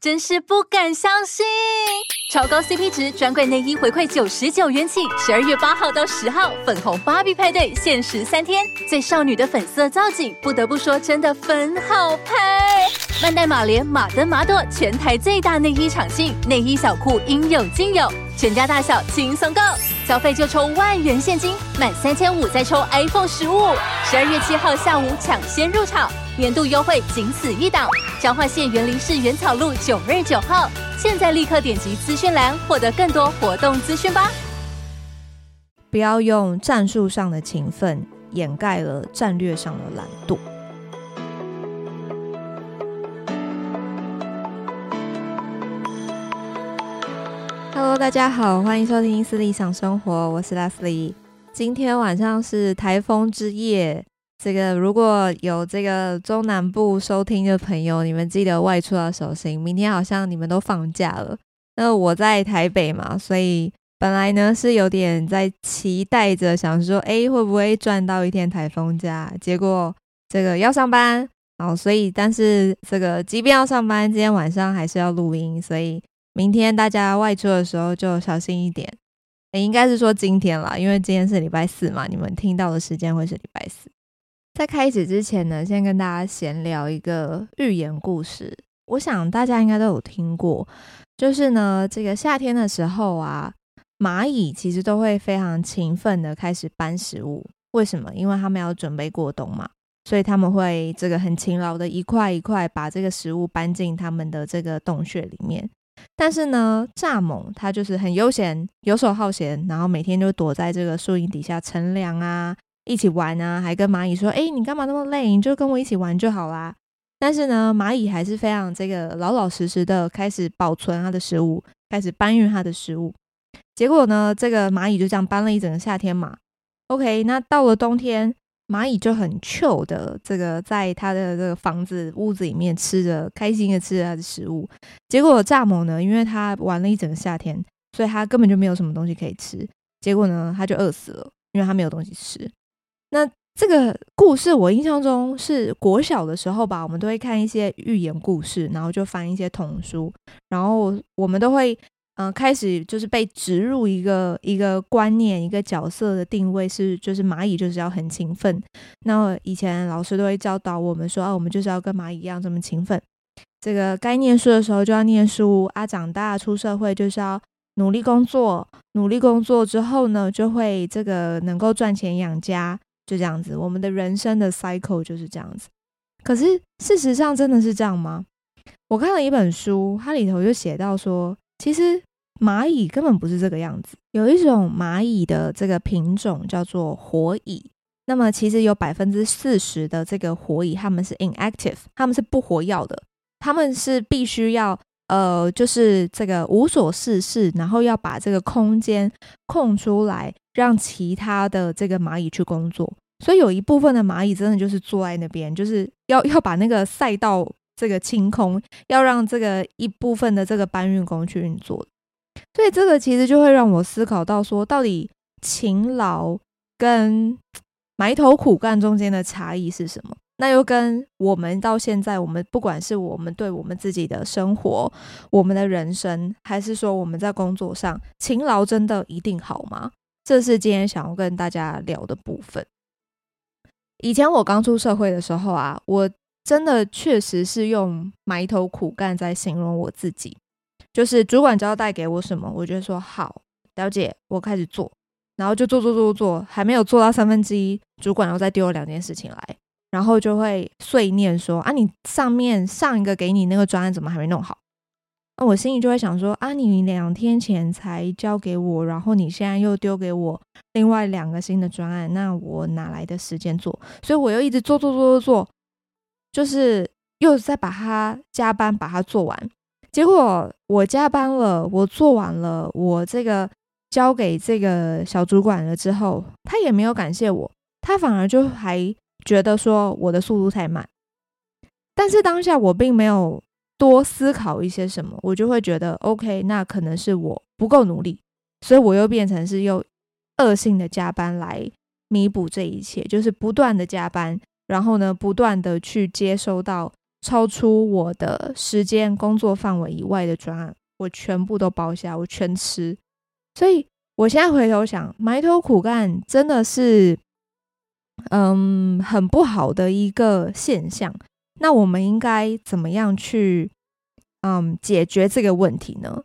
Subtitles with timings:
[0.00, 1.44] 真是不敢相信！
[2.32, 12.88] 超高 CP 值专柜内衣回馈九十九元起，十二月八号到十号，粉红芭比派对限时三天，最少女的粉色造景，不得不说真的粉好拍。
[13.22, 19.60] 万代玛联马登玛朵全台最大内衣厂庆，内衣小裤应有尽有，全家大小轻松购，
[20.06, 23.74] 消费就抽万元现金，满三千五再抽 iPhone 十五。
[24.10, 26.10] 十二月七号下午抢先入场。
[26.40, 27.86] 年度优惠仅此一档，
[28.18, 34.30] 彰化县园林市原草路九二九号，现在立刻点击资讯栏获得更多活动资讯吧。
[35.90, 40.38] 不要用战术上的勤奋掩盖了战略上的懒惰。
[47.74, 51.12] Hello，大家好，欢迎收听《理想生活》，我是 Leslie。
[51.52, 54.06] 今天晚上是台风之夜。
[54.42, 59.60] 这个如果有这个中南部收听的朋友，你们记得外出要小心。
[59.60, 61.36] 明天好像你们都放假了，
[61.76, 69.30] 那我在台北嘛，所以本来呢是有点在期待着，想说，哎，会不会赚到一天台风假？
[69.42, 69.94] 结果
[70.30, 78.90] 这个要上班，然后所以但是这个即便要上班，今天晚上还是要录音，所以明天大家外出的时候就小心一点。
[79.52, 83.90] 诶，应该是说今天啦，因为今天是礼拜四嘛，你们听到的时间会是礼拜四。
[84.60, 88.54] 在开始之前呢，先跟大家闲聊一个寓言故事。
[88.88, 90.68] 我想大家应该都有听过，
[91.16, 93.50] 就是呢，这个夏天的时候啊，
[94.00, 97.42] 蚂蚁其实都会非常勤奋的开始搬食物。
[97.70, 98.12] 为什么？
[98.14, 99.66] 因为他们要准备过冬嘛，
[100.04, 105.66] 所以他们会这个很勤劳的一块一块把这个食物搬进他们的这个洞穴里面。
[106.14, 112.54] 但是呢，蚱蜢它就是很悠闲、游手好闲，然后每天就躲在这个树荫底下乘凉啊。
[112.90, 115.28] 一起玩啊，还跟蚂蚁说：“哎，你干嘛那么累？
[115.28, 116.74] 你就跟我一起玩就好啦。”
[117.20, 123.14] 但是呢，蚂蚁还是非常这个老老实实的开始保存它的食物，开始搬运它的食物。
[123.76, 126.36] 结果呢，这个蚂蚁就这样搬了一整个夏天嘛。
[126.88, 128.34] OK，那到了冬天，
[128.66, 134.68] 蚂蚁就很 chill 的这个在它的这个房子屋子里面吃着，开心的吃着它的食物。
[135.08, 137.62] 结果蚱蜢呢，因为它玩了一整个夏天，
[137.96, 139.68] 所以它根本就没有什么东西可以吃。
[140.00, 142.50] 结果呢，它就饿死了，因为它没有东西吃。
[143.10, 150.12] 那这个故事，我印象中是国小的时候吧，我们都会看一些寓言故事，然后就翻一些童书，
[150.48, 151.78] 然后我们都会
[152.16, 158.62] 嗯、开始就是被植入一个一个观念，一个角色的定位是，就是蚂蚁就是要很勤奋。
[159.06, 163.00] 那以前老师都会教导我们说啊，我们就是要跟蚂蚁一样这么勤奋。
[163.62, 167.40] 这个该念书的时候就要念书啊，长大出社会就是要
[167.76, 172.78] 努力工作，努力工作之后呢，就会这个能够赚钱养家。
[173.10, 175.68] 就这样子，我们的人生的 cycle 就是这样子。
[176.22, 176.44] 可是
[176.78, 178.24] 事实上真的是这样吗？
[178.86, 182.00] 我看了一本书，它里头就写到说，其实
[182.40, 183.96] 蚂蚁根本不是这个样子。
[184.12, 187.68] 有一种蚂蚁的这个品种叫做活蚁，
[188.06, 193.02] 那么其实有百分之四十的这个活蚁，它们是 inactive，它们是不活跃的，
[193.40, 194.78] 它们是必须要
[195.10, 199.10] 呃，就是这个无所事事，然后要把这个空间
[199.46, 200.32] 空出来。
[200.54, 202.92] 让其他的这个蚂蚁去工作，
[203.24, 211.86] 所以有一部分的蚂蚁真的就是坐在那边，就是要 要把那个赛道这个清空，要让这个一部分的这个搬运工去运作。
[212.52, 215.08] 所以这个其实就会让我思考到说，到底
[215.40, 216.36] 勤劳
[216.76, 217.38] 跟
[217.96, 220.16] 埋头苦干中间的差异是什么？
[220.40, 224.90] 那又跟我们到现在，我们不管是我们对我们自己的生活、
[225.30, 229.92] 我们的人生，还是说我们在工作上，勤劳真的一定好吗？
[230.24, 232.64] 这是今天想要跟大家聊的部分。
[233.98, 236.08] 以前我刚出社会的时候啊，我
[236.42, 240.34] 真的确实是用埋头苦干在形容我自己。
[240.92, 243.42] 就是主管交代给我什么，我就说好，
[243.74, 244.90] 了解，我开始做，
[245.36, 249.56] 然后就做做做做，还没有做到三分之一，主管又再丢了两件事情来，
[249.90, 254.56] 然后就会碎念说啊，你上面上一个给你那个专案怎么还没弄好？
[255.36, 260.40] 那我心里就会想说啊，你两天前才交给我，然后你现在又丢给我
[260.74, 263.76] 另外两个新的专案，那我哪来的时间做？
[264.02, 265.48] 所以我又一直做做做做做，
[266.30, 266.88] 就是
[267.20, 269.50] 又在把它加班把它做完。
[269.90, 273.50] 结果我加班了，我做完了，我这个
[273.88, 277.50] 交给这个小主管了之后，他也没有感谢我，
[277.80, 278.94] 他反而就还
[279.24, 280.88] 觉得说我的速度太慢。
[281.94, 283.42] 但是当下我并没有。
[283.80, 288.20] 多思考一些什么，我就会觉得 OK，那可能是我不够努力，
[288.60, 289.82] 所以我又变成是用
[290.36, 291.66] 恶性的加班来
[292.10, 302.94] 弥补这一切，就是不断的加班，然后呢，不断的去接收到超出我的时间工作范围以外的专案，我全部都包下，我全吃。
[303.54, 303.86] 所以
[304.16, 307.18] 我现在回头想，埋头苦干真的是，
[308.30, 311.14] 嗯，很不好的一个现象。
[311.60, 313.70] 那我们应该怎么样去，
[314.42, 316.22] 嗯，解决这个问题呢？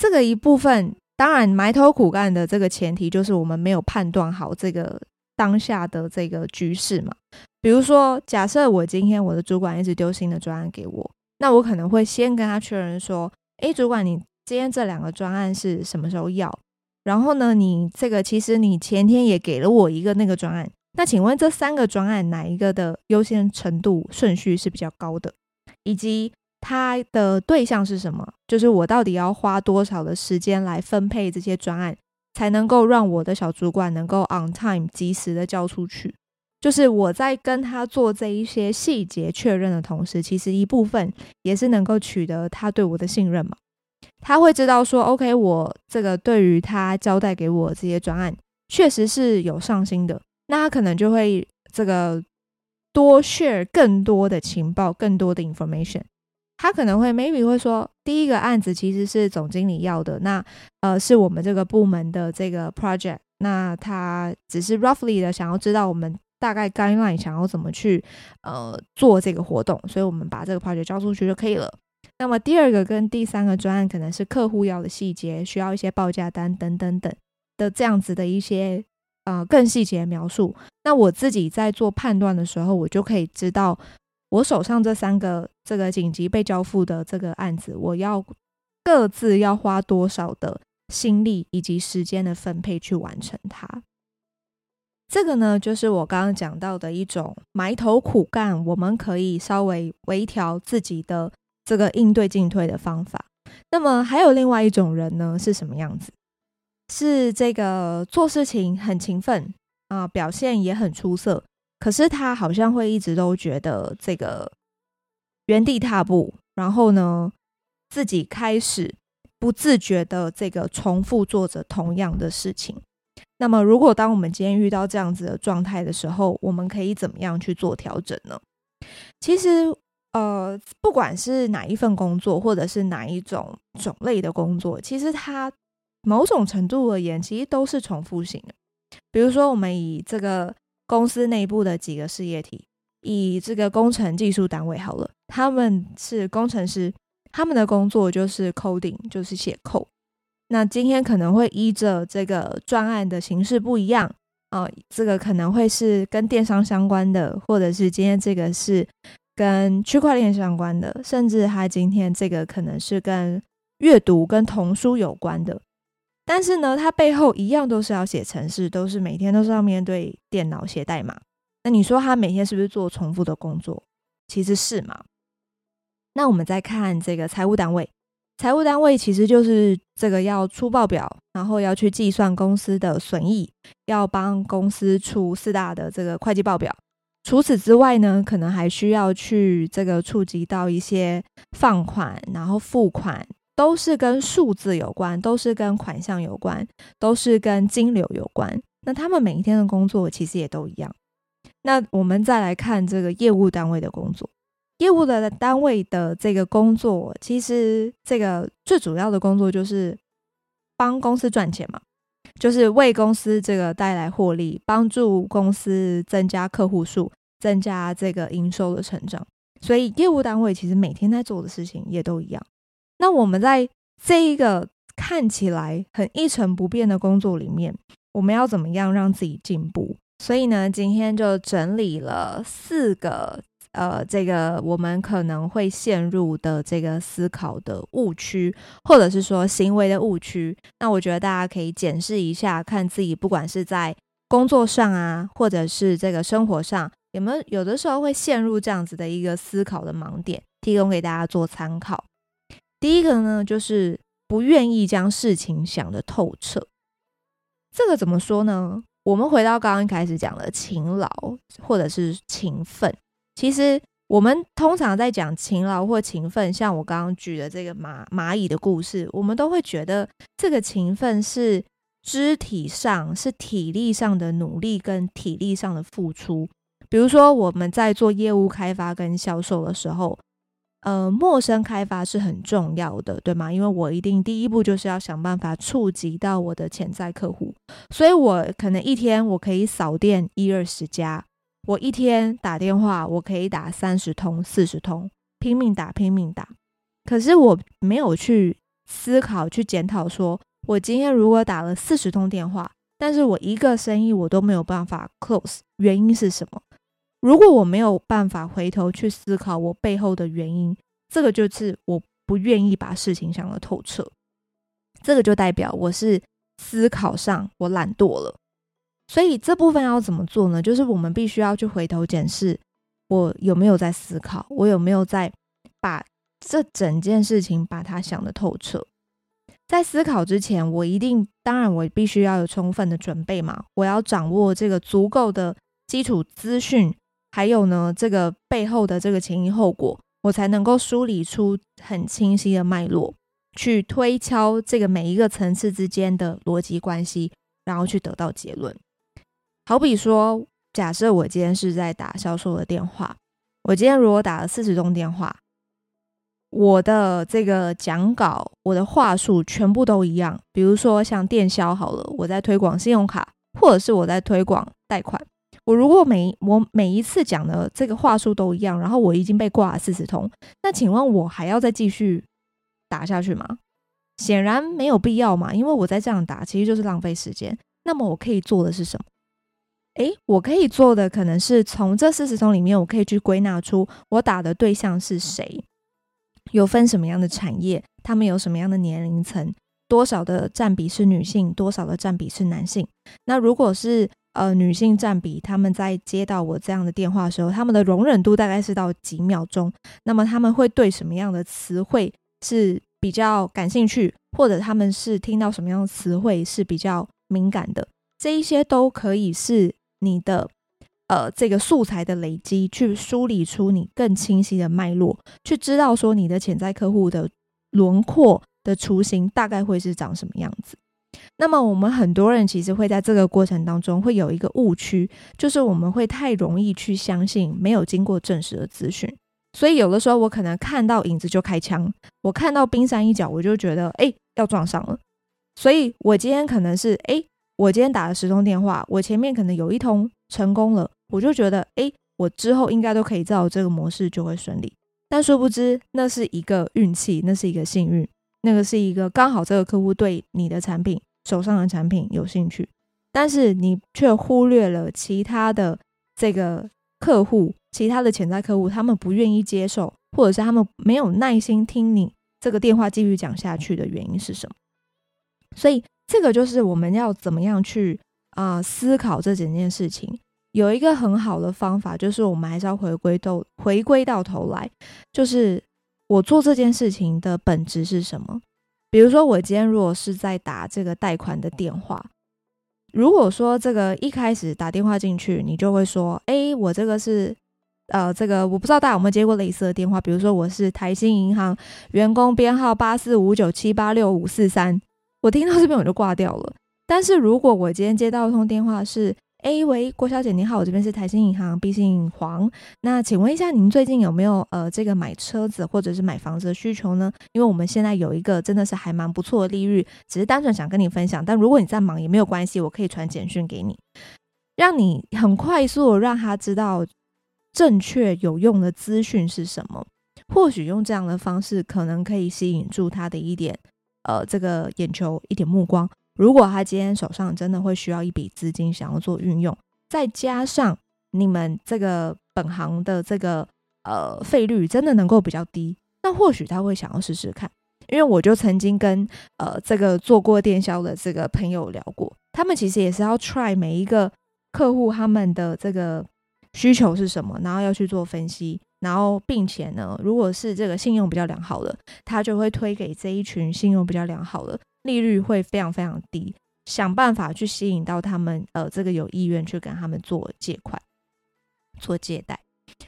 [0.00, 5.00] 这个一部分，当然埋头苦干的这个前提就是我们没有判断好这个
[5.36, 7.12] 当下的这个局势嘛。
[7.60, 16.56] 比如说，假设我今天我的主管一直丢新的专案给我，那我可能会先跟他确认说：“诶，主管，你今天这两个专案是什么时候要？
[17.04, 25.32] 然后呢，你这个其实你前天也给了我一个那个专案，那请问这三个专案哪一个的优先程度顺序是比较高的？
[25.84, 28.26] 以及它的对象是什么？
[28.46, 31.96] 就是我到底要花多少的时间来分配这些专案，
[32.34, 36.14] 才能够让我的小主管能够 on time 及时的交出去？”
[36.60, 41.12] 就是我在跟他做这一些细节确认的同时，其实一部分
[41.42, 43.56] 也是能够取得他对我的信任嘛。
[44.20, 48.36] 他会知道说，OK，我这个对于他交代给我这些专案，
[48.66, 50.20] 确实是有上心的。
[50.48, 52.22] 那他可能就会这个
[52.92, 56.02] 多 share 更多的情报，更多的 information。
[56.56, 60.44] 他可能会 maybe 会说，第一个案子其实是总经理要的，那
[60.80, 66.18] 呃是我们这个部门的这个 project，那他只是 roughly 的想要知道我们。
[66.40, 68.00] 大概 guideline 想要怎么去
[68.42, 71.68] 呃做这个活动，所以我们把这个 project 交出去就可以了。
[72.20, 77.12] 那么第二个跟第三个专案可能是客户要的细节，需要一些报价单等等等
[77.56, 78.84] 的这样子的一些
[79.28, 80.54] 呃更细节描述。
[80.84, 83.78] 那我自己在做判断的时候，我就可以知道
[84.30, 88.24] 我手上这三个这个紧急被交付的这个案子，我要
[88.82, 90.58] 各自要花多少的
[90.88, 93.82] 心力以及时间的分配去完成它。
[95.08, 101.30] 这个呢，就是我刚刚讲到的一种埋头苦干，我们可以稍微微调自己的
[101.64, 103.22] 这个应对进退的方法。
[103.70, 106.10] 那么还有另外一种人呢，是什么样子？
[106.92, 109.52] 是这个做事情很勤奋
[109.88, 111.44] 啊，表现也很出色，
[111.78, 114.50] 可是他好像会一直都觉得这个
[115.46, 117.32] 原地踏步，然后呢，
[117.90, 118.94] 自己开始
[119.38, 122.76] 不自觉的这个重复做着同样的事情。
[123.38, 128.40] 那么，如果当我们今天遇到这样子的状态的时候，我们可以怎么样去做调整呢？
[129.20, 129.72] 其实，
[130.12, 135.50] 呃，不管是哪一份工作，或者是哪一种种类的工作，其实它
[136.02, 138.54] 某种程度而言，其实都是重复性的。
[139.10, 140.54] 比如说，我们以这个
[140.86, 142.64] 公司内部的几个事业体，
[143.02, 146.92] 以这个工程技术单位好了，他们是工程师，
[147.32, 149.86] 他们的工作就是 coding，就是写 code。
[150.48, 154.10] 那今天可能会依着这个专案的形式不一样
[154.50, 158.86] 啊、这个可能会是跟电商相关的，或者是今天这个是
[159.34, 163.42] 跟区块链相关的，甚至他今天这个可能是跟
[163.80, 165.60] 阅读、跟童书有关的。
[166.28, 171.18] 但是呢，它背后一样都是要写程式，都是每天都是要面对电脑写代码。
[171.64, 173.82] 那你说他每天是不是做重复的工作？
[174.26, 175.04] 其实是嘛。
[176.12, 177.88] 那我们再看这个财务单位。
[178.36, 183.50] 财务单位其实就是这个要出报表，然后要去计算公司的损益，
[183.86, 186.70] 要帮公司出四大的这个会计报表。
[187.24, 191.24] 除此之外呢，可能还需要去这个触及到一些
[191.56, 193.26] 放款，然后付款，
[193.58, 196.64] 都是跟数字有关，都是跟款项有关，
[196.96, 198.48] 都是跟金流有关。
[198.82, 200.94] 那他们每一天的工作其实也都一样。
[201.62, 204.30] 那我们再来看这个业务单位的工作。
[204.78, 209.98] 业务的单位的这个工作，其实这个最主要的工作就是
[210.76, 211.80] 帮公司赚钱嘛，
[212.38, 219.26] 就是为公司这个带来获利，帮助公司增加客户数，增加这个营收的成长。
[219.60, 222.40] 所以业务单位其实每天在做的事情也都一样。
[222.98, 223.68] 那我们在
[224.02, 227.74] 这一个看起来很一成不变的工作里面，
[228.12, 229.96] 我们要怎么样让自己进步？
[230.22, 233.40] 所以呢，今天就整理了四个。
[233.72, 238.52] 呃，这个我们可能会陷入的这个思考的误区，
[238.84, 240.56] 或者是说行为的误区。
[240.80, 243.94] 那我觉得大家可以检视一下，看自己不管是在
[244.26, 252.02] 工作上啊，或者是这个生活上，有没有有的时候会陷入这样子的一个思考的盲点，提供给大家做参考。
[252.80, 256.66] 第一个呢，就是不愿意将事情想得透彻。
[257.74, 258.82] 这个怎么说呢？
[259.04, 261.08] 我们回到刚刚开始讲的勤劳，
[261.62, 262.94] 或者是勤奋。
[263.34, 271.64] 其实我们通常在讲勤劳或勤奋，像我刚刚举的这个蚂蚂蚁的故事，我们都会觉得这个勤奋是
[272.02, 276.48] 肢体上、是体力上的努力跟体力上的付出，
[276.88, 280.18] 比如说我们在做业务开发跟销售的时候，
[280.82, 283.52] 呃，陌生开发是很重要的，对吗？
[283.52, 287.52] 因为我一定第一步就是要想办法触及到我的潜在客户，
[287.90, 291.24] 所以我可能一天我可以扫店一二十家，
[291.66, 296.48] 我一天打电话我可以打三十通、四十通，拼命打、拼命打。
[297.04, 298.56] 可是我没有去
[298.86, 306.62] 思考、去检讨，说我今天如果打了四十通电话，但是我一个生意我都没有办法 close，原因是什么？
[307.20, 310.76] 如果我没有办法回头去思考我背后的原因，
[311.08, 314.08] 这个就是我不愿意把事情想得透彻。
[315.02, 316.20] 这个就代表我是
[316.58, 318.34] 思考上我懒惰了。
[319.08, 320.60] 所以这部分要怎么做呢？
[320.60, 322.58] 就是我们必须要去回头检视，
[323.08, 325.32] 我有没有在思考，我有没有在
[325.80, 326.04] 把
[326.38, 328.86] 这整件事情把它想得透彻。
[329.66, 333.64] 在思考之前，我一定，当然，我必须要有充分的准备嘛。
[333.74, 335.56] 我要掌握这个足够的
[335.86, 336.94] 基础资讯，
[337.30, 343.14] 还有呢，这个背后的这个前因后果，我才能够梳理出很清晰的脉络，
[343.56, 347.30] 去推敲这个每一个层次之间的逻辑关系，
[347.64, 348.74] 然后去得到结论。
[349.66, 353.16] 好比说，假设我今天是在打销售的电话，
[353.64, 355.36] 我今天如果打了四十通电话。
[356.50, 360.40] 我的这个讲稿，我的话术全部都一样。
[360.50, 365.22] 比如说像电销好了，我在推广信用卡，或者是我在推广贷款。
[365.68, 370.28] 我如果每我每一次讲的这个话术都一样，然后我已经被挂了四十通，
[370.62, 372.24] 那请问我还要再继续
[372.88, 373.58] 打下去吗？
[374.16, 377.54] 显然没有必要嘛，因为我在这样打其实就是浪费时间。
[377.84, 379.04] 那么我可以做的是什么？
[380.02, 385.62] 诶，我可以做的可能是从这四十通里面，我可以去归纳出我打的对象是谁。
[386.52, 387.84] 有分什么样的产业？
[388.02, 389.54] 他们有什么样的年龄层？
[389.86, 391.52] 多少的占比是女性？
[391.52, 392.88] 多少的占比是男性？
[393.26, 394.08] 那如果是
[394.38, 399.72] 呃女性占比，他们在接到我这样的电话的时候，他们的容忍度大概是到几秒钟？
[400.04, 402.12] 那么他们会对什么样的词汇
[402.44, 404.14] 是比较感兴趣？
[404.36, 407.88] 或者他们是听到什么样的词汇是比较敏感的？
[408.18, 410.48] 这一些都可以是你的。
[411.08, 417.26] 呃，这个素材的累积，去梳理出你更清晰的脉络，去知道说你的潜在客户的
[417.70, 420.76] 轮廓的雏形大概会是长什么样子。
[421.38, 429.12] 那么，我们很多人其实会在这个过程当中会有一个误区，就是我们会太容易去相信没有经过证实的资讯。
[429.52, 434.98] 所以，有的时候我可能看到影子就开枪，我看到冰山一角，我就觉得哎要撞上了。
[435.56, 437.24] 所以我今天可能是哎，
[437.56, 440.90] 我今天打了十通电话，我前面可能有一通成功了。
[441.08, 444.72] 我就觉得，诶，我之后应该都可以照这个模式就会顺利。
[445.08, 448.06] 但殊不知，那是一个运气，那是一个幸运，
[448.42, 452.68] 那个是一个刚好这个客户对你的产品手上的产品有兴趣，
[453.12, 455.78] 但是你却忽略了其他的
[456.14, 456.68] 这个
[457.00, 464.54] 客户，其他的潜在客户，他们不愿意接受，或者是他们没有耐心听你这个电话继续讲下去的原因是什么？
[465.56, 467.98] 所以，这个就是我们要怎么样去
[468.30, 470.18] 啊、思考这整件事情。
[470.52, 474.68] 有一个很好的方法，就是我们还是要回归到回归到头来，
[475.12, 475.62] 就是
[476.08, 478.40] 我做这件事情的本质是什么？
[478.90, 482.02] 比如说，我今天如果是在打这个贷款的电话，
[482.92, 487.36] 如果说这个一开始打电话进去，你就会说：“诶，我这个是
[487.88, 491.54] 呃，这个我不知道大家有没有接过类似的电话，比如说我是台新银行
[491.92, 494.80] 员工编号八四五九七八六五四三，
[495.20, 496.54] 我听到这边我就挂掉了。
[496.86, 502.50] 但是如果我今天接到一通电话是，A 喂，郭小姐您好，我这边是台新银行，毕姓黄。
[502.82, 507.12] 那请问一下，您最近有没有呃这个买车子或者是买房子的需求呢？
[507.32, 511.24] 因为我们现在有一个真的是还蛮不错的利率，只是单纯想跟你分享。
[511.24, 513.78] 但如果你在忙也没有关系，我可以传简讯给你，
[514.56, 516.84] 让你很快速的让他知道
[517.52, 519.86] 正确有用的资讯是什么。
[520.34, 523.56] 或许用这样的方式，可能可以吸引住他的一点
[524.02, 525.88] 呃这个眼球，一点目光。
[526.18, 529.56] 如果他今天手上真的会需要一笔资金，想要做运用，
[529.88, 530.76] 再加上
[531.12, 533.46] 你们这个本行的这个
[533.84, 537.48] 呃费率真的能够比较低，那或许他会想要试试看。
[537.86, 539.08] 因为我就曾经跟
[539.38, 544.12] 呃这个做过电销的这个朋友聊过，他们其实也是要 try 每一个
[544.52, 546.04] 客户他们的这个
[546.52, 554.58] 需求是什么，然后要去做分析，然后并且呢，如果是这个信用比较良好的，他就会推给这一群信用比较良好的。
[554.88, 560.80] 利率会非常非常低，想办法去吸引到他们，呃，这个有意愿去跟他们做借款、
[561.78, 562.40] 做借贷。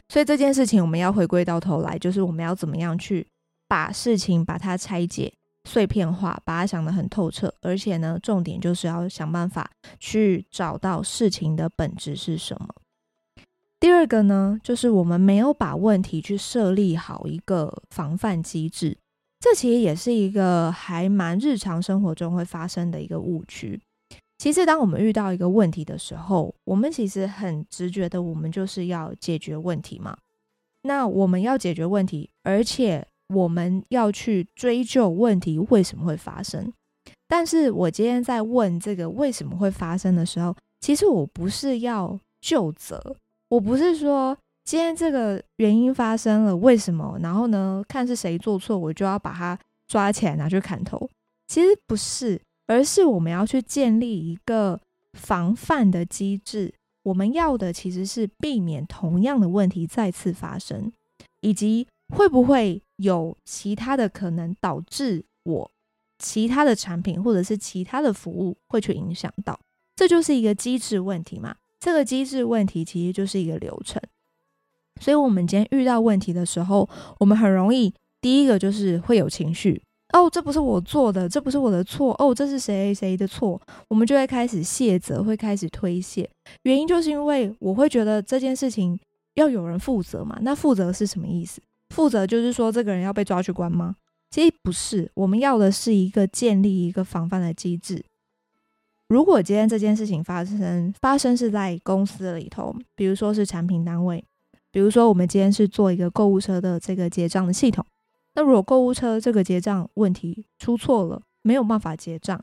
[0.08, 3.26] 所以这件事情我们要回归到头来，就是我们要怎么样去
[3.68, 5.30] 把事情把它拆解、
[5.68, 7.52] 碎片化，把它想得很透彻。
[7.60, 12.74] 而且呢，重点就是要想办法去找到事情的本质是什么。
[13.78, 18.98] 第二个呢，就是我们没有把问题去设立好一个防范机制，
[19.40, 23.80] 这其实也是一个还蛮日常生活中会发生的一个误区。
[24.36, 30.16] 其实，当我们遇到一个问题的时候，我们其实很直觉的，我们就是要解决问题嘛。
[30.82, 36.72] 那我们要解决问题，而且我们要去追究问题为什么会发生。
[37.28, 43.14] 但是我今天在问这个为什么会发生的时候，其实我不是要就责，
[43.50, 44.36] 我不是说
[44.70, 49.58] 今天这个原因发生了为什么，然后呢，看是谁做错，我就要把他
[49.88, 51.10] 抓起来拿去砍头。
[51.48, 52.40] 其实不是。
[52.68, 54.80] 而是我们要去建立一个
[55.18, 56.72] 防范的机制，
[57.02, 60.92] 我们要的其实是避免同样的问题再次发生，
[61.40, 61.84] 以及
[62.14, 65.68] 会不会有其他的可能导致我
[66.20, 69.58] 其他的产品或者是其他的服务会去影响到，
[69.96, 71.56] 这就是一个机制问题嘛。
[71.80, 74.00] 这个机制问题其实就是一个流程，
[75.00, 76.88] 所以我们今天遇到问题的时候，
[77.18, 79.82] 我们很容易第一个就是会有情绪。
[80.12, 82.14] 哦，这不是我做的，这不是我的错。
[82.18, 83.60] 哦，这是谁谁的错？
[83.88, 86.28] 我们就会开始卸责，会开始推卸。
[86.64, 88.98] 原因就是因为我会觉得这件事情
[89.34, 90.36] 要有人负责嘛。
[90.42, 91.62] 那负责是什么意思？
[91.94, 93.94] 负责就是说这个人要被抓去关吗？
[94.32, 98.04] 其实不是，我们要的是一个建立一个防范的机制。
[99.08, 104.24] 如果今天这件事情发生，发生是在公司里头，比如说是产品单位，
[104.72, 107.84] 比如说我们今天是做一个购物车的这个结账的系统。
[108.34, 112.42] 那如果购物车这个结账问题出错了，没有办法结账，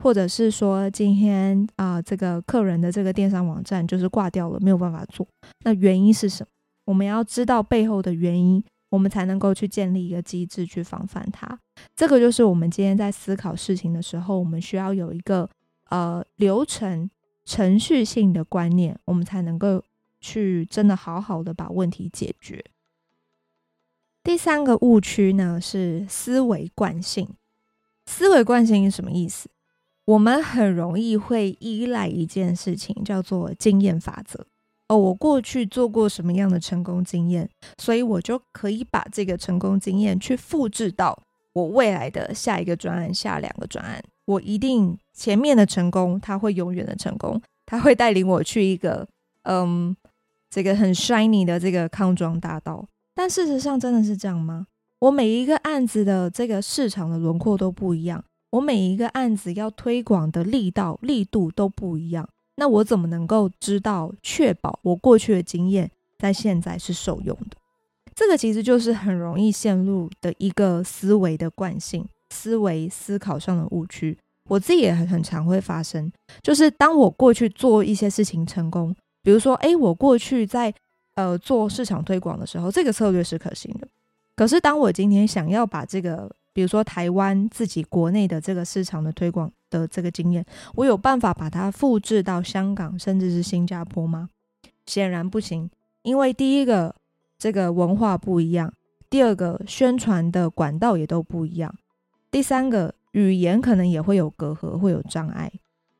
[0.00, 5.26] 或者是说今天啊、这个客人的这个电商网站就是挂掉了，没有办法做，
[5.64, 6.48] 那原因是什么？
[6.86, 11.56] 我们要知道背后的原因，我们才能够去建立一个机制去防范它。
[11.94, 15.48] 这个就是我们今天在思考事情的时候，我们需要有一个
[15.90, 17.08] 呃流程
[17.44, 19.80] 程序性的观念，我们才能够
[20.22, 22.64] 去真的好好的把问题解决。
[24.24, 27.28] 第三个误区呢，是思维惯性。
[28.06, 29.50] 思维惯性是什么意思？
[30.04, 34.46] 我们很容易会依赖一件事情，叫做经验法则。
[34.88, 41.20] 哦，我过去做过什么样的成功经验，所以我就可以把这个成功经验去复制到
[41.52, 44.02] 我未来的下一个专案、下两个专案。
[44.24, 49.08] 我一定前面的成功，它会永远的成功，它会带领我去一个
[49.42, 49.96] 嗯，
[50.52, 52.86] 这个很 shiny 的这个康庄大道。
[53.14, 54.66] 但事实上真的是这样吗？
[54.98, 62.28] 我每一个案子的这个市场的轮廓都不一样，我每一个案子要推广的力道、力度都不一样。
[62.56, 67.56] 那我怎么能够知道、确保我过去的经验在现在是受用的？
[68.14, 74.18] 这个其实就是很容易陷入的一个思维的惯性、思维思考上的误区。
[74.50, 76.12] 我自己也很很常会发生，
[76.42, 80.72] 就是当我过去做一些事情成功，比如说，诶，我过去在
[81.14, 83.86] 呃，做市场推广的时候，这个策略是可行的。
[84.34, 94.30] 可是，当我今天想要把这个，比如说台湾自己国内的这个市场的推广的这个经验，我有办法把它复制到香港，甚至是新加坡吗？
[94.86, 95.70] 显然不行，
[96.02, 96.94] 因为第一个，
[97.38, 98.70] 这个文化不一样；
[99.10, 101.70] 第二个，宣传的管道也都不一样；
[102.30, 105.52] 第三个，语言可能也会有隔阂，会有障碍。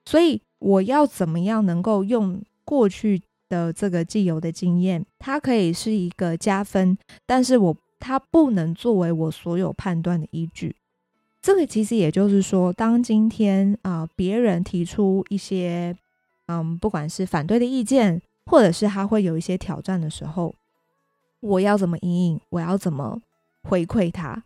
[0.07, 6.97] 所以，我要怎么样能够用过去的这个既有的经验，它可以是一个加分，
[7.27, 10.75] 但是我它不能作为我所有判断的依据。
[11.41, 15.97] 这个其实也就是说，当今天啊、别人提出一些
[16.47, 20.55] 嗯，不管是反对的意见，或者是他会有一些挑战的时候，
[21.41, 22.41] 我要怎么因应？
[22.51, 23.21] 我要怎么
[23.65, 24.45] 回馈他？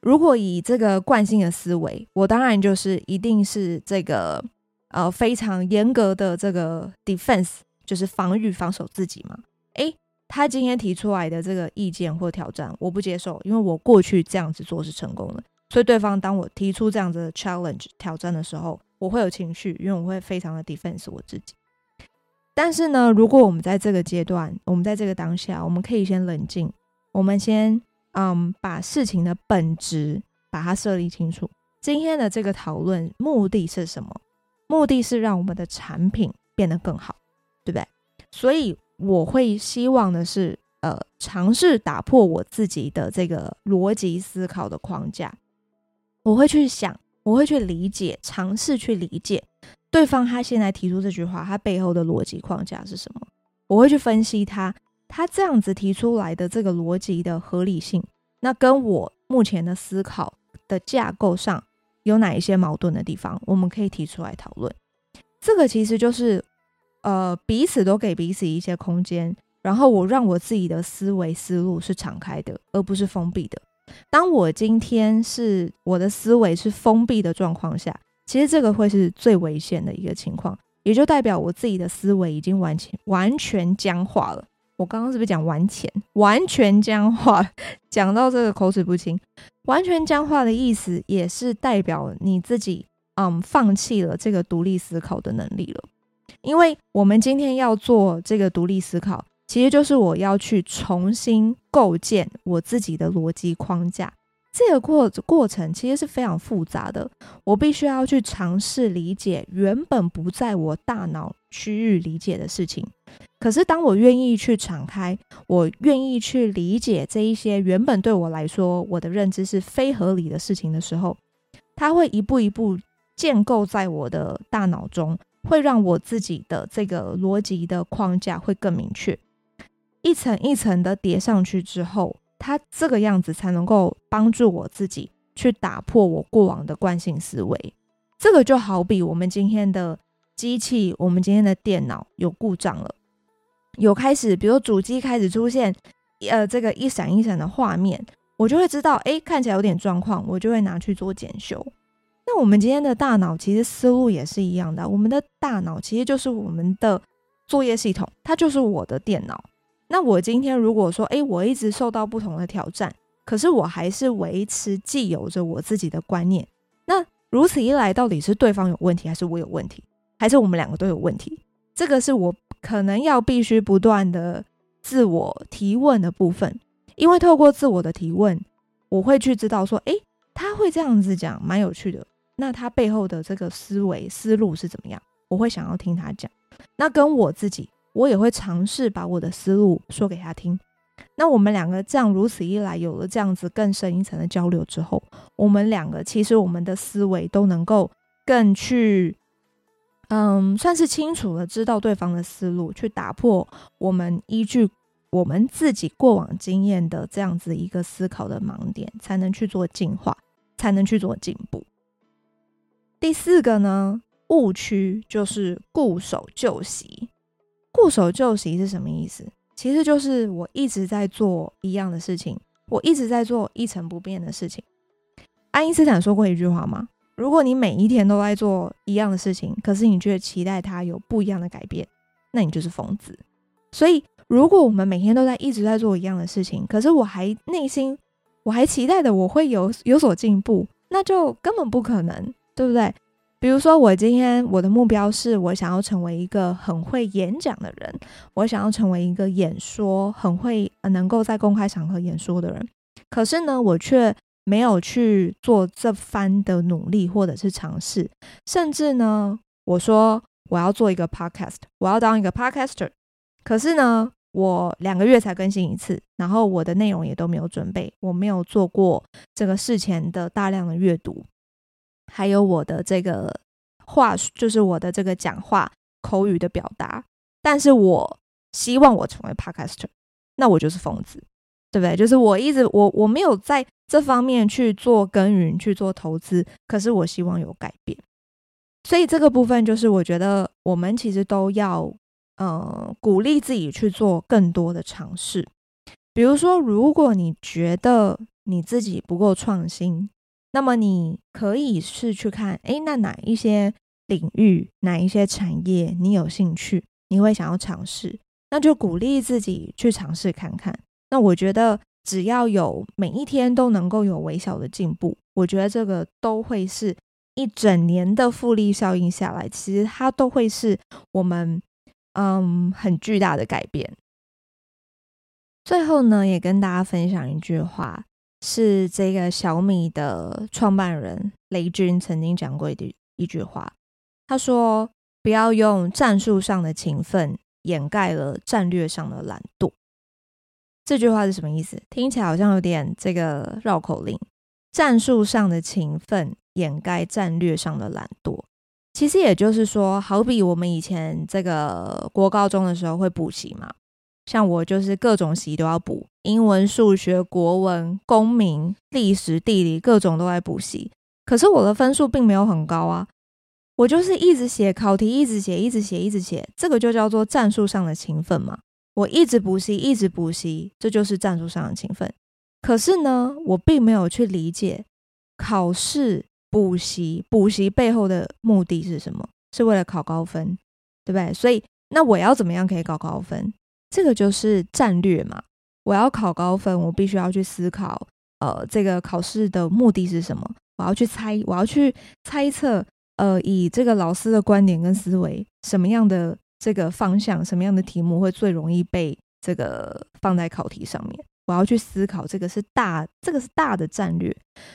[0.00, 4.44] 如果以这个惯性的思维，我当然就是一定是这个
[4.92, 7.56] 呃非常严格的这个 defense。
[7.84, 9.36] 就是防御防守自己嘛？
[9.74, 9.94] 诶，
[10.28, 15.42] 他今天提出来的这个意见或挑战，我不接受，因为我过去这样子做是成功的。
[15.68, 21.54] 所以对方当我提出这样子的 challenge 挑战的时候，我会有情绪，因为我会非常的 defense 我自己。
[22.54, 26.72] 但是呢，如果我们在这个阶段，我们在这个当下，我们可以先冷静，
[27.10, 31.50] 我们先嗯把事情的本质把它设立清楚。
[31.80, 34.08] 今天的这个讨论目的是什么？
[34.66, 37.16] 目的是让我们的产品变得更好。
[37.64, 37.86] 对不对？
[38.32, 45.32] 所以我会希望的是，呃，尝试打破我自己的这个逻辑思考的框架。
[46.24, 49.44] 我会去想，我会去理解，尝试去理解
[49.92, 53.20] 对方他现在提出这句话，他背后的逻辑框架是什么。
[53.68, 54.74] 我会去分析他，
[55.06, 58.02] 他这样子提出来的这个逻辑的合理性，
[58.40, 60.34] 那跟我目前的思考
[60.66, 61.62] 的架构上
[62.04, 64.72] 有哪一些矛盾的地方，我们可以提出来讨论。
[65.40, 66.44] 这个其实就是。
[67.04, 73.60] 呃，彼此都给彼此一些空间，然后我让我自己的思维思路是敞开的，而不是封闭的。
[74.08, 77.92] 当我今天是我的思维是封闭的状况下，
[78.24, 84.44] 其实这个会是最危险的一个情况，也就代表我自己的思维已经完全完全僵化了。
[84.82, 87.48] 我刚刚是不是讲完全完全僵化？
[87.88, 89.16] 讲到这个口齿不清，
[89.66, 95.84] 完全僵化的意思也是代表你自己嗯放弃了这个独立思考的能力了。
[96.42, 104.12] 因为我们今天要做这个独立思考，其实就是我要去重新构建我自己的逻辑框架。
[104.52, 107.08] 这个过过程其实是非常复杂的，
[107.44, 112.84] 我必须要去尝试理解原本不在我大脑区域理解的事情。
[113.38, 121.16] 可是当我愿意去敞开，我愿意去理解这一些原本对我来说我的认知是非合理的事情的时候，
[121.74, 122.78] 它会一步一步
[123.16, 125.18] 建构在我的大脑中。
[125.48, 129.18] 会让我自己的这个逻辑的框架会更明确，
[130.02, 137.74] 一层一层的叠上去之后，它这个样子才能够帮助我自己去打破我过往的惯性思维。
[138.20, 139.98] 这个就好比我们今天的
[140.36, 142.94] 机器，我们今天的电脑有故障了，
[143.78, 145.74] 有开始，比如主机开始出现，
[146.30, 148.04] 呃，这个一闪一闪的画面，
[148.36, 151.64] 我就会知道，诶，看起来有点状况，我就会拿去做检修。
[152.26, 157.00] 那我们今天的大脑其实思路也是一样的，我们的大脑其实就是我们的
[157.46, 159.42] 作业系统，它就是我的电脑。
[159.88, 162.92] 那我今天如果说，诶，我一直受到不同的挑战，
[163.24, 166.46] 可是我还是维持既有着我自己的观念，
[166.86, 169.82] 那如此一来，到底是对方有问题，还是我有问题，
[170.18, 171.40] 还是我们两个都有问题？
[171.74, 174.42] 这个是我可能要必须不断的
[174.80, 176.58] 自我提问的部分，
[176.96, 178.40] 因为透过自我的提问，
[178.88, 179.92] 我会去知道说，诶，
[180.32, 182.06] 他会这样子讲，蛮有趣的。
[182.36, 185.02] 那他背后的这个思维思路是怎么样？
[185.28, 186.30] 我会想要听他讲。
[186.76, 190.58] 那跟我自己，我也会尝试把我的思路说给他听。
[191.16, 195.02] 那我们两个这样如此一来，有了这样子更深一层的交流之后，
[195.36, 197.90] 我们两个其实我们的思维都能够
[198.24, 199.16] 更去，
[200.14, 203.48] 嗯，算是清楚的知道对方的思路，去打破
[203.78, 204.68] 我们依据
[205.08, 210.14] 我们自己过往经验的这样子一个思考的盲点，才能去做进化，
[210.58, 211.64] 才能去做进步。
[213.00, 217.08] 第四个呢，误区就是固守旧习。
[217.72, 219.26] 固守旧习是什么意思？
[219.56, 224.62] 其实就是我一直在做一样的事情，我一直在做一成不变的事情。
[225.52, 226.90] 爱因斯坦说过一句话吗？
[227.16, 231.86] 如果你每一天都在做一样的事情，可是你却期待它有不一样的改变，
[232.32, 233.18] 那你就是疯子。
[233.72, 237.98] 所以，如果我们每天都在一直在做一样的事情，可是我还内心
[238.44, 242.32] 我还期待的我会有有所进步，那就根本不可能。
[242.54, 242.94] 对不对？
[243.40, 248.00] 比如说，我今天我的目标是我想要成为一个很会演讲的人，
[248.34, 252.68] 我想要成为一个演说很会能够在公开场合演说的人。
[253.08, 258.10] 可是呢，我却没有去做这番的努力或者是尝试，
[258.46, 262.90] 甚至呢，我说我要做一个 podcast，我要当一个 podcaster。
[263.44, 269.02] 可是呢，我两个月才更新一次，然后我的内容也都没有准备，我没有做过
[269.34, 271.24] 这个事前的大量的阅读。
[272.12, 273.32] 还有我的这个
[273.86, 275.70] 话，就是我的这个讲话
[276.02, 277.04] 口语的表达，
[277.40, 278.18] 但是我
[278.52, 279.86] 希望我成为 podcaster，
[280.36, 281.22] 那我就是疯子，
[281.70, 281.96] 对不对？
[281.96, 287.98] 就是我一直我我没有在这方面去做耕耘，去做投资，可是我希望有改变。
[288.88, 291.94] 所以这个部分就是我觉得我们其实都要
[292.38, 295.46] 呃鼓励自己去做更多的尝试。
[296.14, 300.08] 比如说，如果你觉得你自己不够创新。
[300.54, 303.74] 那么你可以是去看，诶，那哪一些
[304.06, 308.18] 领域、哪一些产业你有兴趣，你会想要尝试，
[308.50, 310.78] 那就鼓励自己去尝试看看。
[311.10, 316.96] 那我觉得只要有每一天都能够有微小的进步，我觉得这个都会是
[317.34, 320.78] 一整年的复利效应下来，其实它都会是
[321.12, 321.62] 我们
[322.14, 323.96] 嗯很巨大的改变。
[325.64, 328.04] 最后呢，也跟大家分享一句话。
[328.44, 333.72] 是这个小米的创办人雷军曾经讲过的一句话，
[334.26, 334.90] 他说
[335.22, 339.70] ：“不要用战术上的勤奋掩盖了战略上的懒惰。”
[340.84, 341.80] 这句话是什么意思？
[341.90, 344.18] 听起来好像有点这个绕口令。
[344.72, 348.42] 战术上的勤奋掩盖战略上的懒惰，
[348.94, 353.70] 其实也就是说，好比我们以前这个国高中的时候会补习嘛。
[354.24, 360.90] 像我就是各种习都要补，英文、数学、国文、公民、历史、地理，各种都在补习。
[361.26, 363.06] 可是我的分数并没有很高啊，
[363.76, 368.58] 我就是一直写考题，一直写，一直写，一直写，这个就叫做战术上的勤奋嘛。
[368.94, 372.12] 我一直补习，一直补习，这就是战术上的勤奋。
[372.60, 374.84] 可是呢，我并没有去理解
[375.36, 380.56] 考试、补习、补习背后的目的是什么，是为了考高分，
[381.04, 381.32] 对不对？
[381.32, 383.52] 所以，那我要怎么样可以考高分？
[383.90, 385.42] 这个就是战略嘛。
[385.84, 388.06] 我要考高分，我必须要去思考，
[388.38, 390.48] 呃，这个考试的目的是什么？
[390.78, 392.84] 我要去猜，我要去猜测，
[393.16, 401.24] 呃，以这个老师的观点跟思维，什么样的这个方向，什么样的题目会最容易被这个放在考题上面？
[401.48, 404.32] 我要去思考，这个是大，这个是大的战略。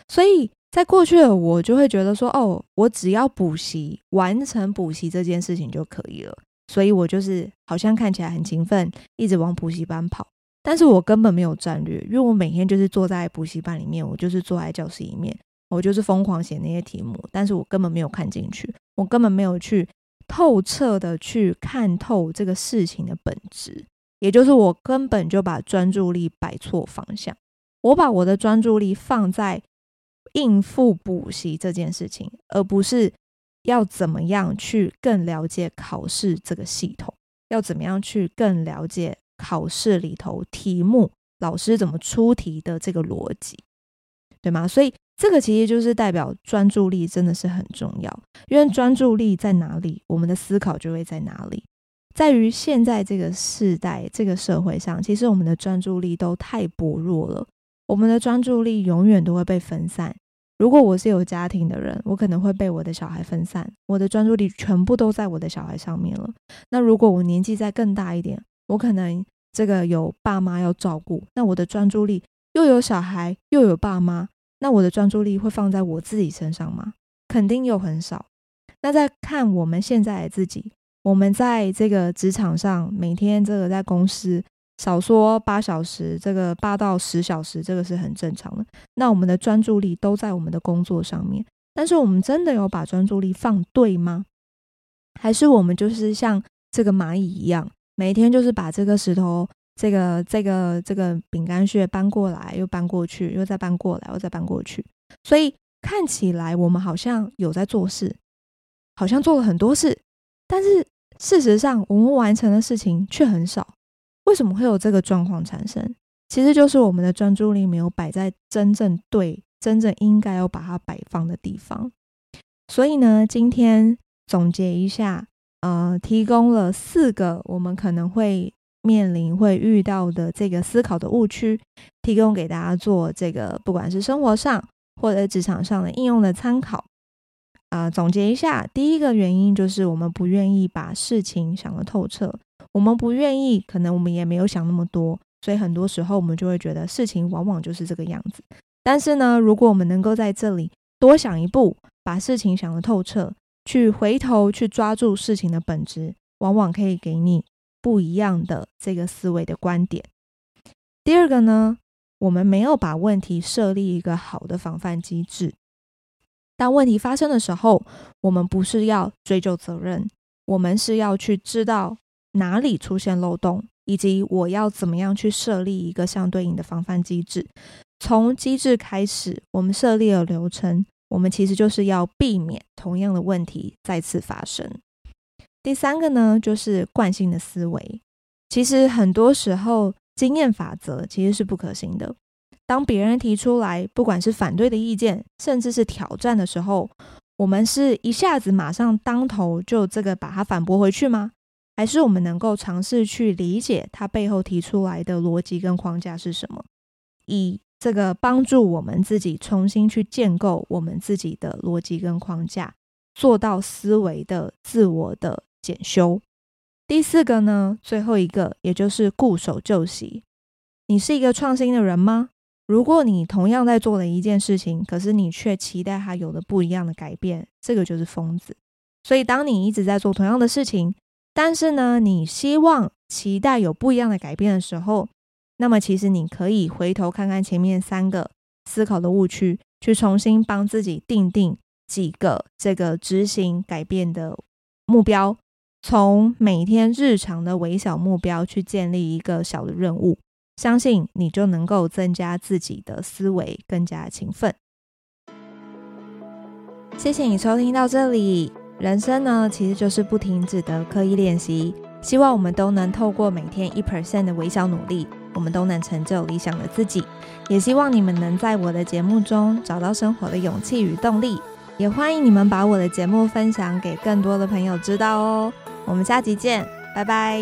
[0.09, 6.37] 所以在过去的我就会觉得说，哦，我只要补习，完成补习这件事情就可以了。
[6.67, 10.27] 所以我就是好像看起来很勤奋，一直往补习班跑。
[10.61, 15.33] 但是我根本没有战略，因为我每天就是坐在补习班里面，我就是坐在教室里面，
[15.69, 19.87] 我就是疯狂写那些题目，但是我根本没有看进去，我根本没有去
[20.27, 23.85] 透彻的去看透这个事情的本质，
[24.19, 27.35] 也就是我根本就把专注力摆错方向，
[27.81, 29.63] 我把我的专注力放在
[30.33, 33.13] 应付补习这件事情，而不是
[33.63, 37.13] 要怎么样去更了解考试这个系统，
[37.49, 39.17] 要怎么样去更了解。
[39.39, 43.55] 考试里头题目老师怎么出题的这个逻辑，
[44.41, 44.67] 对吗？
[44.67, 51.63] 所以这个其实就是代表专注力真的是很重要，因为专注力在哪里，我们的思考就会在哪里。
[52.13, 57.45] 在于现在这个时代、这个社会上，其实我们的专注力都太薄弱了，
[57.87, 60.15] 我们的专注力永远都会被分散。
[60.59, 66.31] 如果我是有家庭的人，我可能会被我的小孩分散，我的专注力全部都在我的小孩上面了。
[66.71, 76.93] 那如果我年纪再更大一点，我可能这个有爸妈要照顾，那我的专注力又有小孩又有爸妈，那我的专注力会放在我自己身上吗？
[77.27, 78.25] 肯定又很少。
[78.81, 80.71] 那再看我们现在的自己，
[81.03, 84.43] 我们在这个职场上，每天这个在公司
[84.77, 88.65] 少说八小时，这个八到十小时，这个是很正常的。
[88.95, 91.43] 那我们的专注力都在我们的工作上面，
[91.73, 94.25] 但是我们真的有把专注力放对吗？
[95.19, 96.41] 还是我们就是像
[96.71, 97.69] 这个蚂蚁一样？
[97.95, 104.83] 每天就是把这个石头、这个、这个、这个饼干屑搬过来，又搬过去，又再搬过来，又再搬过去。
[105.23, 108.15] 所以看起来我们好像有在做事，
[108.95, 110.01] 好像做了很多事，
[110.47, 110.85] 但是
[111.19, 113.75] 事实上我们完成的事情却很少。
[114.25, 115.95] 为什么会有这个状况产生？
[116.27, 121.91] 其实就是我们的专注力没有摆在真正对、真正应该要把它摆放的地方。
[122.67, 125.27] 所以呢，今天总结一下。
[125.61, 128.53] 呃，提供了四个我们可能会
[128.87, 131.59] 面临、会遇到的这个思考的误区，
[132.01, 134.63] 提供给大家做这个，不管是生活上
[135.01, 136.85] 或者职场上的应用的参考。
[137.69, 142.33] 啊、总结一下，第一个原因就是我们不愿意把事情想得透彻，
[142.71, 148.41] 我们不愿意，可能我们也没有想那么多，所以很多时候我们就会觉得事情往往就是这个样子。
[148.83, 153.33] 但是呢，如果我们能够在这里多想一步，把事情想得透彻。
[153.65, 157.43] 去回头去抓住事情的本质，往往可以给你
[157.87, 160.03] 不一样的这个思维的观点。
[161.05, 161.77] 第二个呢，
[162.19, 165.53] 我们没有把问题设立一个好的防范机制。
[166.57, 167.81] 当问题发生的时候，
[168.19, 170.05] 我们不是要追究责任，
[170.47, 171.95] 我们是要去知道
[172.33, 177.47] 哪里出现漏洞，以及我要怎么样去设立一个相对应的防范机制。
[178.01, 180.85] 从机制开始，我们设立了流程。
[181.07, 184.69] 我们其实就是要避免同样的问题再次发生。
[185.67, 188.01] 第三个呢，就是惯性的思维。
[188.47, 192.15] 其实很多时候，经验法则其实是不可行的。
[192.65, 196.89] 当别人提出来，不管是反对的意见，甚至是挑战的时候，
[197.35, 201.33] 我们是一下子马上当头就这个把它反驳回去吗？
[201.75, 206.63] 还是我们能够尝试去理解他背后提出来的逻辑跟框架是什么？
[207.25, 212.73] 以这个帮助我们自己重新去建构我们自己的逻辑跟框架，
[213.13, 216.21] 做到思维的自我的检修。
[216.87, 220.23] 第四个呢，最后一个，也就是固守旧习。
[220.87, 222.29] 你是一个创新的人吗？
[222.65, 228.55] 如果你同样在做的一件事情，可是你却期待它有了不一样的改变，这个就是疯子。
[229.03, 230.93] 所以，当你一直在做同样的事情，
[231.33, 235.07] 但是呢，你希望期待有不一样的改变的时候，
[235.57, 238.29] 那么，其实你可以回头看看前面三个
[238.65, 244.37] 思考的误区，去重新帮自己定定几个这个执行改变的
[244.85, 245.37] 目标，
[245.89, 250.17] 从每天日常的微小目标去建立一个小的任务，
[250.57, 254.53] 相信你就能够增加自己的思维，更加勤奋。
[256.97, 258.51] 谢谢你收听到这里。
[258.79, 261.73] 人生呢，其实就是不停止的刻意练习。
[262.01, 267.01] 希望我们都能透过每天一 percent 的微小努力，我们都能成就理想的自己。
[267.47, 271.39] 也希望你们能在我的节目中找到生活的勇气与动力。
[271.77, 275.53] 也欢迎你们把我的节目分享给更多的朋友知道哦。
[275.87, 277.41] 我们下集见，拜拜。